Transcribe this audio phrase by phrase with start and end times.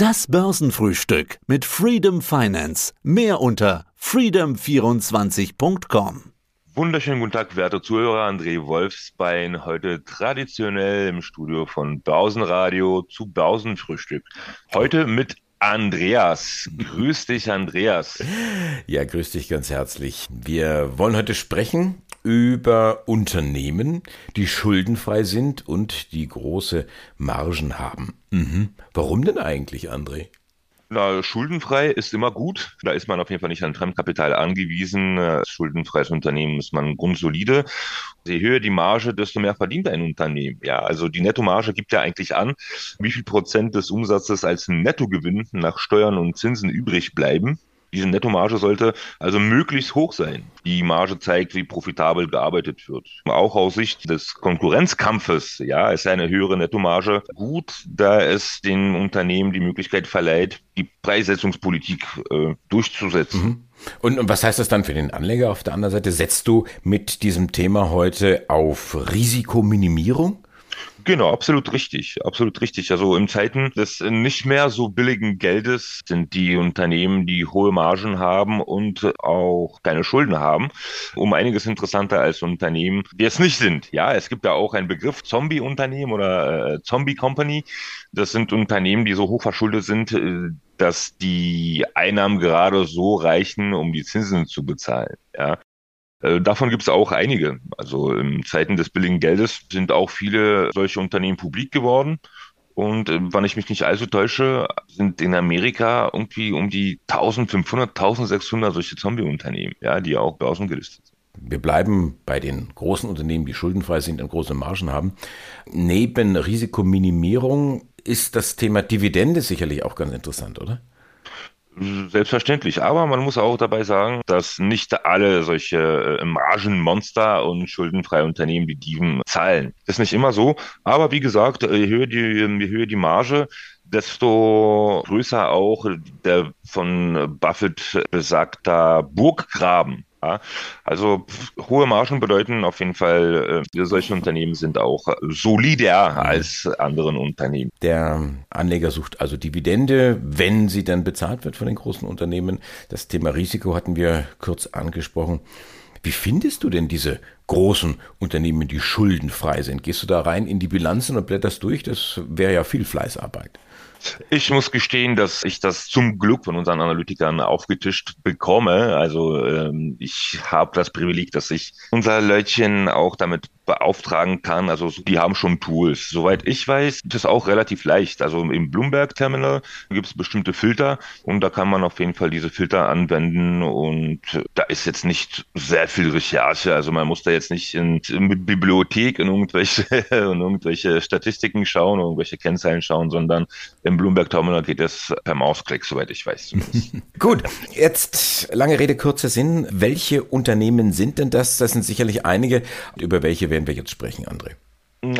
[0.00, 2.92] Das Börsenfrühstück mit Freedom Finance.
[3.02, 6.22] Mehr unter freedom24.com.
[6.76, 8.28] Wunderschönen guten Tag, werte Zuhörer.
[8.28, 14.22] André Wolfsbein, heute traditionell im Studio von Börsenradio zu Börsenfrühstück.
[14.72, 16.70] Heute mit Andreas.
[16.78, 18.22] Grüß dich, Andreas.
[18.86, 20.28] Ja, grüß dich ganz herzlich.
[20.30, 24.04] Wir wollen heute sprechen über Unternehmen,
[24.36, 26.86] die schuldenfrei sind und die große
[27.16, 28.17] Margen haben.
[28.30, 28.70] Mhm.
[28.94, 30.28] Warum denn eigentlich, André?
[30.90, 32.76] Na, schuldenfrei ist immer gut.
[32.82, 35.18] Da ist man auf jeden Fall nicht an Fremdkapital angewiesen.
[35.18, 37.66] Als schuldenfreies Unternehmen ist man grundsolide.
[38.26, 40.60] Je höher die Marge, desto mehr verdient ein Unternehmen.
[40.62, 42.54] Ja, also die Nettomarge gibt ja eigentlich an,
[42.98, 47.58] wie viel Prozent des Umsatzes als Nettogewinn nach Steuern und Zinsen übrig bleiben.
[47.92, 50.44] Diese Nettomarge sollte also möglichst hoch sein.
[50.64, 53.08] Die Marge zeigt, wie profitabel gearbeitet wird.
[53.24, 59.52] Auch aus Sicht des Konkurrenzkampfes, ja, ist eine höhere Nettomarge gut, da es den Unternehmen
[59.52, 63.42] die Möglichkeit verleiht, die Preissetzungspolitik äh, durchzusetzen.
[63.42, 63.64] Mhm.
[64.00, 66.12] Und, und was heißt das dann für den Anleger auf der anderen Seite?
[66.12, 70.44] Setzt du mit diesem Thema heute auf Risikominimierung?
[71.08, 72.90] Genau, absolut richtig, absolut richtig.
[72.90, 78.18] Also in Zeiten des nicht mehr so billigen Geldes sind die Unternehmen, die hohe Margen
[78.18, 80.68] haben und auch keine Schulden haben,
[81.16, 83.90] um einiges interessanter als Unternehmen, die es nicht sind.
[83.90, 87.64] Ja, es gibt ja auch einen Begriff Zombie-Unternehmen oder äh, Zombie-Company.
[88.12, 93.72] Das sind Unternehmen, die so hoch verschuldet sind, äh, dass die Einnahmen gerade so reichen,
[93.72, 95.16] um die Zinsen zu bezahlen.
[95.34, 95.58] Ja,
[96.20, 97.60] davon gibt es auch einige.
[97.76, 102.18] Also in Zeiten des billigen Geldes sind auch viele solche Unternehmen publik geworden.
[102.78, 107.88] Und äh, wenn ich mich nicht allzu täusche, sind in Amerika irgendwie um die 1500,
[107.88, 111.18] 1600 solche Zombie-Unternehmen, ja, die auch börsengelistet sind.
[111.40, 115.14] Wir bleiben bei den großen Unternehmen, die schuldenfrei sind und große Margen haben.
[115.68, 120.80] Neben Risikominimierung ist das Thema Dividende sicherlich auch ganz interessant, oder?
[122.08, 128.24] Selbstverständlich, aber man muss auch dabei sagen, dass nicht alle solche äh, Margenmonster und schuldenfreie
[128.24, 129.74] Unternehmen die Diven zahlen.
[129.86, 133.48] Ist nicht immer so, aber wie gesagt, je höher die, je höher die Marge,
[133.84, 135.86] desto größer auch
[136.24, 140.04] der von Buffett besagter Burggraben.
[140.22, 140.40] Ja,
[140.84, 141.26] also
[141.68, 146.18] hohe Margen bedeuten auf jeden Fall, äh, solche Unternehmen sind auch solider mhm.
[146.18, 147.70] als anderen Unternehmen.
[147.82, 152.58] Der Anleger sucht also Dividende, wenn sie dann bezahlt wird von den großen Unternehmen.
[152.88, 155.40] Das Thema Risiko hatten wir kurz angesprochen.
[156.02, 159.82] Wie findest du denn diese großen Unternehmen, die schuldenfrei sind?
[159.82, 161.82] Gehst du da rein in die Bilanzen und blätterst durch?
[161.82, 163.58] Das wäre ja viel Fleißarbeit.
[164.30, 168.96] Ich muss gestehen, dass ich das zum Glück von unseren Analytikern aufgetischt bekomme.
[168.96, 174.70] Also ähm, ich habe das Privileg, dass ich unser Leutchen auch damit beauftragen kann.
[174.70, 176.08] Also die haben schon Tools.
[176.08, 178.22] Soweit ich weiß, ist es auch relativ leicht.
[178.22, 179.60] Also im Bloomberg Terminal
[179.90, 184.20] gibt es bestimmte Filter und da kann man auf jeden Fall diese Filter anwenden und
[184.54, 186.74] da ist jetzt nicht sehr viel Recherche.
[186.74, 192.00] Also man muss da jetzt nicht in, in Bibliothek in irgendwelche, in irgendwelche Statistiken schauen,
[192.00, 193.46] irgendwelche Kennzahlen schauen, sondern
[193.88, 196.54] im Bloomberg Terminal geht es per Mausklick, soweit ich weiß.
[197.18, 199.66] Gut, jetzt lange Rede, kurzer Sinn.
[199.70, 201.58] Welche Unternehmen sind denn das?
[201.58, 202.62] Das sind sicherlich einige.
[202.96, 204.52] Über welche werden werden wir jetzt sprechen, André?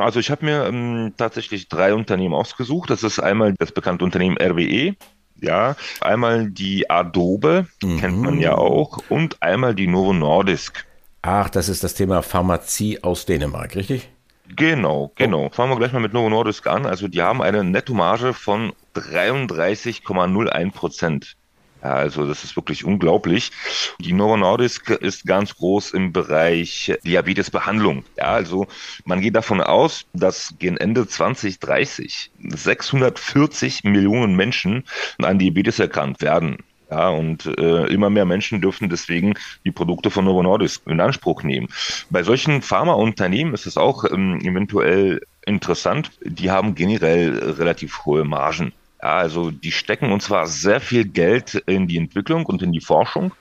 [0.00, 2.90] Also ich habe mir ähm, tatsächlich drei Unternehmen ausgesucht.
[2.90, 4.94] Das ist einmal das bekannte Unternehmen RWE,
[5.40, 7.98] ja, einmal die Adobe, mhm.
[7.98, 10.84] kennt man ja auch, und einmal die Novo Nordisk.
[11.22, 14.08] Ach, das ist das Thema Pharmazie aus Dänemark, richtig?
[14.56, 15.50] Genau, genau.
[15.50, 16.86] Fangen wir gleich mal mit Novo Nordisk an.
[16.86, 21.36] Also die haben eine Nettomarge von 33,01 Prozent.
[21.82, 23.52] Ja, also das ist wirklich unglaublich.
[24.00, 28.04] Die Novo Nordisk ist ganz groß im Bereich Diabetesbehandlung.
[28.16, 28.66] Ja, also
[29.04, 34.84] man geht davon aus, dass gegen Ende 2030 640 Millionen Menschen
[35.22, 36.58] an Diabetes erkrankt werden.
[36.90, 39.34] Ja, und äh, immer mehr Menschen dürfen deswegen
[39.64, 41.68] die Produkte von Novo Nordisk in Anspruch nehmen.
[42.08, 46.10] Bei solchen Pharmaunternehmen ist es auch ähm, eventuell interessant.
[46.22, 48.72] Die haben generell relativ hohe Margen.
[49.02, 52.80] Ja, also die stecken und zwar sehr viel Geld in die Entwicklung und in die
[52.80, 53.32] Forschung,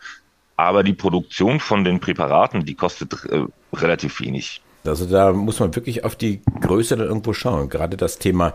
[0.57, 4.61] aber die Produktion von den Präparaten, die kostet äh, relativ wenig.
[4.87, 7.69] Also da muss man wirklich auf die Größe dann irgendwo schauen.
[7.69, 8.53] Gerade das Thema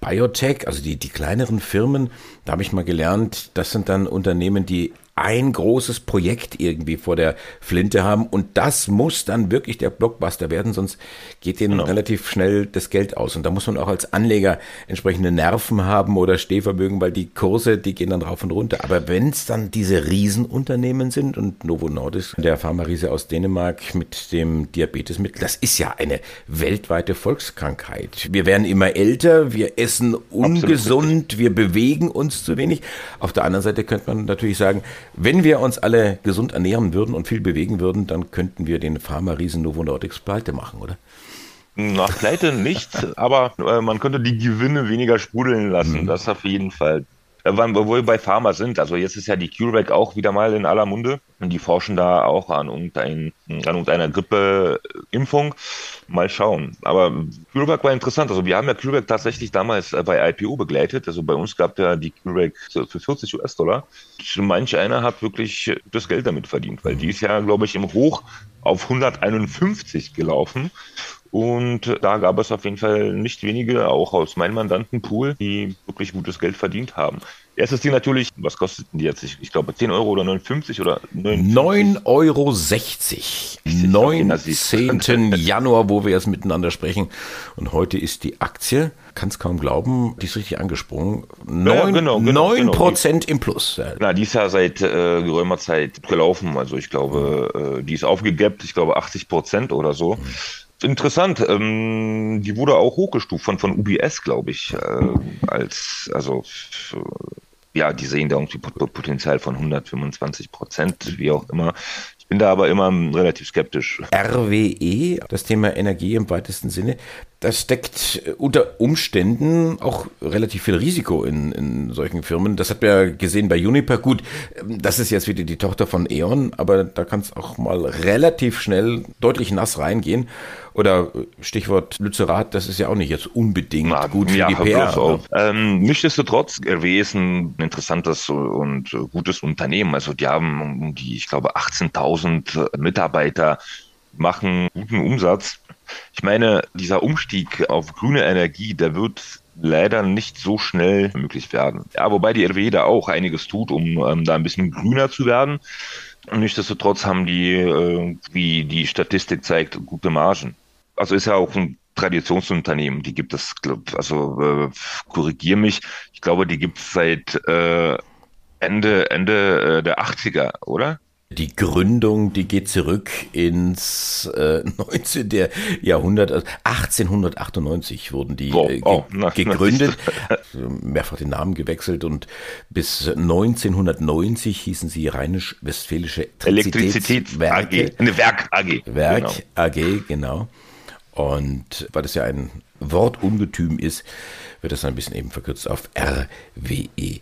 [0.00, 2.10] Biotech, also die, die kleineren Firmen,
[2.44, 7.14] da habe ich mal gelernt, das sind dann Unternehmen, die ein großes Projekt irgendwie vor
[7.14, 10.98] der Flinte haben und das muss dann wirklich der Blockbuster werden, sonst
[11.40, 11.84] geht denen genau.
[11.84, 13.36] relativ schnell das Geld aus.
[13.36, 14.58] Und da muss man auch als Anleger
[14.88, 18.78] entsprechende Nerven haben oder Stehvermögen, weil die Kurse, die gehen dann rauf und runter.
[18.82, 24.32] Aber wenn es dann diese Riesenunternehmen sind und Novo Nordisk, der Pharma-Riese aus Dänemark mit
[24.32, 28.28] dem Diabetesmittel, das ist ja eine weltweite Volkskrankheit.
[28.32, 32.80] Wir werden immer älter, wir essen ungesund, wir bewegen uns zu wenig.
[33.18, 34.82] Auf der anderen Seite könnte man natürlich sagen,
[35.14, 39.00] wenn wir uns alle gesund ernähren würden und viel bewegen würden, dann könnten wir den
[39.00, 40.96] Pharma-Riesen Novo Nordisk pleite machen, oder?
[41.76, 46.02] Nach pleite nicht, aber äh, man könnte die Gewinne weniger sprudeln lassen.
[46.02, 46.06] Mhm.
[46.06, 47.06] Das auf jeden Fall.
[47.44, 50.52] Äh, wo wir bei Pharma sind, also jetzt ist ja die CureVac auch wieder mal
[50.54, 55.54] in aller Munde und die forschen da auch an, irgendein, an irgendeiner Grippeimpfung.
[56.06, 56.76] Mal schauen.
[56.82, 58.30] Aber CureVac war interessant.
[58.30, 61.08] Also wir haben ja CureVac tatsächlich damals äh, bei IPO begleitet.
[61.08, 62.52] Also bei uns gab ja die CureVac
[62.88, 63.86] für 40 US-Dollar.
[64.36, 67.92] Manch einer hat wirklich das Geld damit verdient, weil die ist ja, glaube ich, im
[67.92, 68.22] Hoch
[68.60, 70.70] auf 151 gelaufen.
[71.30, 76.12] Und da gab es auf jeden Fall nicht wenige, auch aus meinem Mandantenpool, die wirklich
[76.12, 77.18] gutes Geld verdient haben.
[77.56, 79.22] Erstes Ding natürlich, was kostet die jetzt?
[79.22, 82.54] Ich, ich glaube 10 Euro oder 59 oder 9,60 Euro.
[83.64, 85.32] 19.
[85.34, 87.10] Januar, wo wir jetzt miteinander sprechen.
[87.56, 91.26] Und heute ist die Aktie, kann es kaum glauben, die ist richtig angesprungen.
[91.44, 92.72] 9, ja, genau, genau, 9 genau.
[92.72, 93.80] Prozent im Plus.
[93.98, 96.56] Na, die ist ja seit äh, geraumer Zeit gelaufen.
[96.56, 100.14] Also ich glaube, äh, die ist aufgegappt, ich glaube 80 Prozent oder so.
[100.14, 100.20] Mhm.
[100.82, 106.42] Interessant, ähm, die wurde auch hochgestuft von, von UBS, glaube ich, äh, als, also,
[107.74, 111.74] ja, die sehen da irgendwie Potenzial von 125 Prozent, wie auch immer
[112.30, 114.00] bin da aber immer relativ skeptisch.
[114.14, 116.96] RWE, das Thema Energie im weitesten Sinne,
[117.40, 122.56] das steckt unter Umständen auch relativ viel Risiko in, in solchen Firmen.
[122.56, 123.96] Das hat man ja gesehen bei Uniper.
[123.96, 124.22] Gut,
[124.62, 128.60] das ist jetzt wieder die Tochter von E.ON, aber da kann es auch mal relativ
[128.60, 130.28] schnell deutlich nass reingehen.
[130.74, 134.54] Oder Stichwort Lützerath, das ist ja auch nicht jetzt unbedingt Na, gut für ja, die
[134.56, 135.18] PR.
[135.32, 139.94] Ähm, nichtsdestotrotz, RW ist ein interessantes und gutes Unternehmen.
[139.94, 143.58] Also die haben um die, ich glaube, 18.000 Mitarbeiter,
[144.12, 145.60] machen guten Umsatz.
[146.12, 149.22] Ich meine, dieser Umstieg auf grüne Energie, der wird
[149.60, 151.84] leider nicht so schnell möglich werden.
[151.94, 155.26] Ja, wobei die RWE da auch einiges tut, um ähm, da ein bisschen grüner zu
[155.26, 155.60] werden.
[156.32, 160.54] Nichtsdestotrotz haben die, äh, wie die Statistik zeigt, gute Margen.
[160.96, 163.54] Also ist ja auch ein Traditionsunternehmen, die gibt es,
[163.94, 164.70] also äh,
[165.08, 165.80] korrigier mich,
[166.12, 167.98] ich glaube, die gibt es seit äh,
[168.60, 171.00] Ende, Ende äh, der 80er, oder?
[171.32, 175.28] Die Gründung, die geht zurück ins äh, 19.
[175.80, 179.96] Jahrhundert, also 1898 wurden die oh, äh, oh, na, gegründet,
[180.82, 182.26] mehrfach den Namen gewechselt und
[182.68, 187.92] bis 1990 hießen sie Rheinisch-Westfälische Elektrizitätswerke.
[187.92, 188.82] AG, eine Werk AG.
[188.86, 189.32] Werk genau.
[189.54, 190.48] AG, genau.
[191.12, 192.50] Und weil das ja ein
[192.80, 194.02] Wortungetüm ist,
[194.62, 197.20] wird das ein bisschen eben verkürzt auf RWE.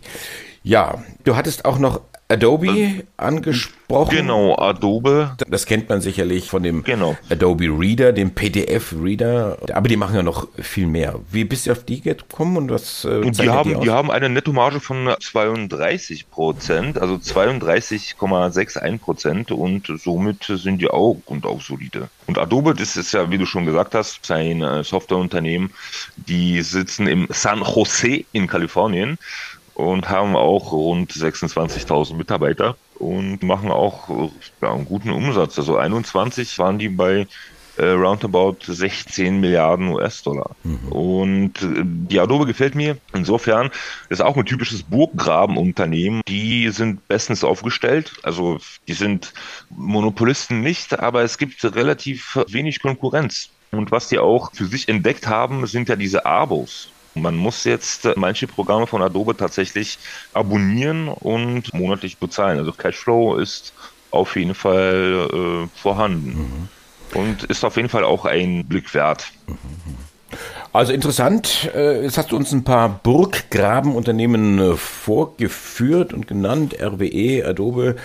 [0.63, 4.15] Ja, du hattest auch noch Adobe äh, angesprochen.
[4.15, 5.35] Genau, Adobe.
[5.49, 7.17] Das kennt man sicherlich von dem genau.
[7.27, 9.57] Adobe Reader, dem PDF-Reader.
[9.73, 11.19] Aber die machen ja noch viel mehr.
[11.31, 14.29] Wie bist du auf die gekommen und was äh, die haben, die, die haben eine
[14.29, 22.09] Nettomarge von 32 Prozent, also 32,61 Prozent und somit sind die auch und auch solide.
[22.27, 25.71] Und Adobe, das ist ja, wie du schon gesagt hast, sein äh, Softwareunternehmen,
[26.15, 29.17] die sitzen im San Jose in Kalifornien
[29.79, 34.29] und haben auch rund 26.000 Mitarbeiter und machen auch
[34.61, 35.57] ja, einen guten Umsatz.
[35.57, 37.27] Also 21 waren die bei
[37.77, 40.53] äh, roundabout 16 Milliarden US-Dollar.
[40.63, 40.91] Mhm.
[40.91, 42.97] Und äh, die Adobe gefällt mir.
[43.13, 43.71] Insofern
[44.09, 46.23] ist auch ein typisches Burggrabenunternehmen.
[46.27, 48.11] Die sind bestens aufgestellt.
[48.23, 48.57] Also
[48.89, 49.33] die sind
[49.69, 53.49] Monopolisten nicht, aber es gibt relativ wenig Konkurrenz.
[53.71, 56.89] Und was die auch für sich entdeckt haben, sind ja diese Abos.
[57.21, 59.99] Man muss jetzt manche Programme von Adobe tatsächlich
[60.33, 62.59] abonnieren und monatlich bezahlen.
[62.59, 63.73] Also Cashflow ist
[64.11, 66.69] auf jeden Fall äh, vorhanden
[67.13, 67.19] mhm.
[67.19, 69.31] und ist auf jeden Fall auch ein Blick wert.
[70.71, 77.43] Also interessant, äh, jetzt hast du uns ein paar Burggrabenunternehmen äh, vorgeführt und genannt, RWE,
[77.47, 77.95] Adobe,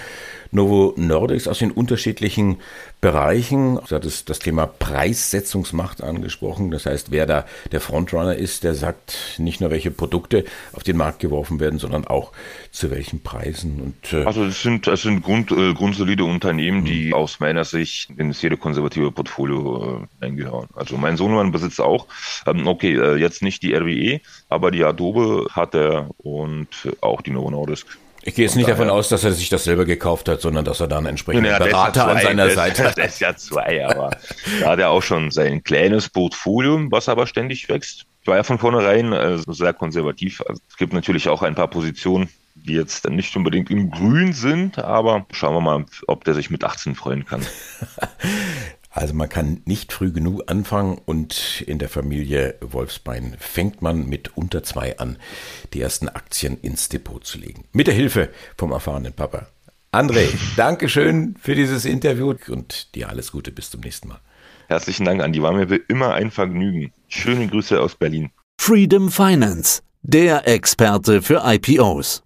[0.54, 2.60] Novo Nordics aus den unterschiedlichen
[3.00, 3.78] Bereichen.
[3.88, 6.70] Du hattest das Thema Preissetzungsmacht angesprochen.
[6.70, 10.96] Das heißt, wer da der Frontrunner ist, der sagt nicht nur, welche Produkte auf den
[10.96, 12.32] Markt geworfen werden, sondern auch
[12.70, 13.80] zu welchen Preisen.
[13.80, 17.14] Und, äh also es sind, es sind Grund, äh, grundsolide Unternehmen, die mhm.
[17.14, 20.68] aus meiner Sicht in das jede konservative Portfolio äh, eingehören.
[20.74, 22.06] Also mein Sohn besitzt auch,
[22.46, 26.68] ähm, okay, äh, jetzt nicht die RWE, aber die Adobe hat er und
[27.00, 27.98] auch die Novo Nordisk.
[28.26, 30.80] Ich gehe jetzt nicht davon aus, dass er sich das selber gekauft hat, sondern dass
[30.80, 32.96] er da einen entsprechenden ja, Berater an seiner das, Seite hat.
[32.96, 34.16] Das ist ja zwei, aber
[34.60, 38.06] da hat er auch schon sein kleines Portfolio, was aber ständig wächst.
[38.22, 40.40] Ich war ja von vornherein also sehr konservativ.
[40.48, 44.78] Also es gibt natürlich auch ein paar Positionen, die jetzt nicht unbedingt im Grün sind,
[44.78, 47.44] aber schauen wir mal, ob der sich mit 18 freuen kann.
[48.94, 54.36] Also man kann nicht früh genug anfangen und in der Familie Wolfsbein fängt man mit
[54.36, 55.18] unter zwei an,
[55.72, 57.64] die ersten Aktien ins Depot zu legen.
[57.72, 59.48] Mit der Hilfe vom erfahrenen Papa.
[59.92, 64.20] André, Dankeschön für dieses Interview und dir alles Gute bis zum nächsten Mal.
[64.68, 65.42] Herzlichen Dank, Andi.
[65.42, 66.92] War mir immer ein Vergnügen.
[67.08, 68.30] Schöne Grüße aus Berlin.
[68.60, 72.23] Freedom Finance, der Experte für IPOs.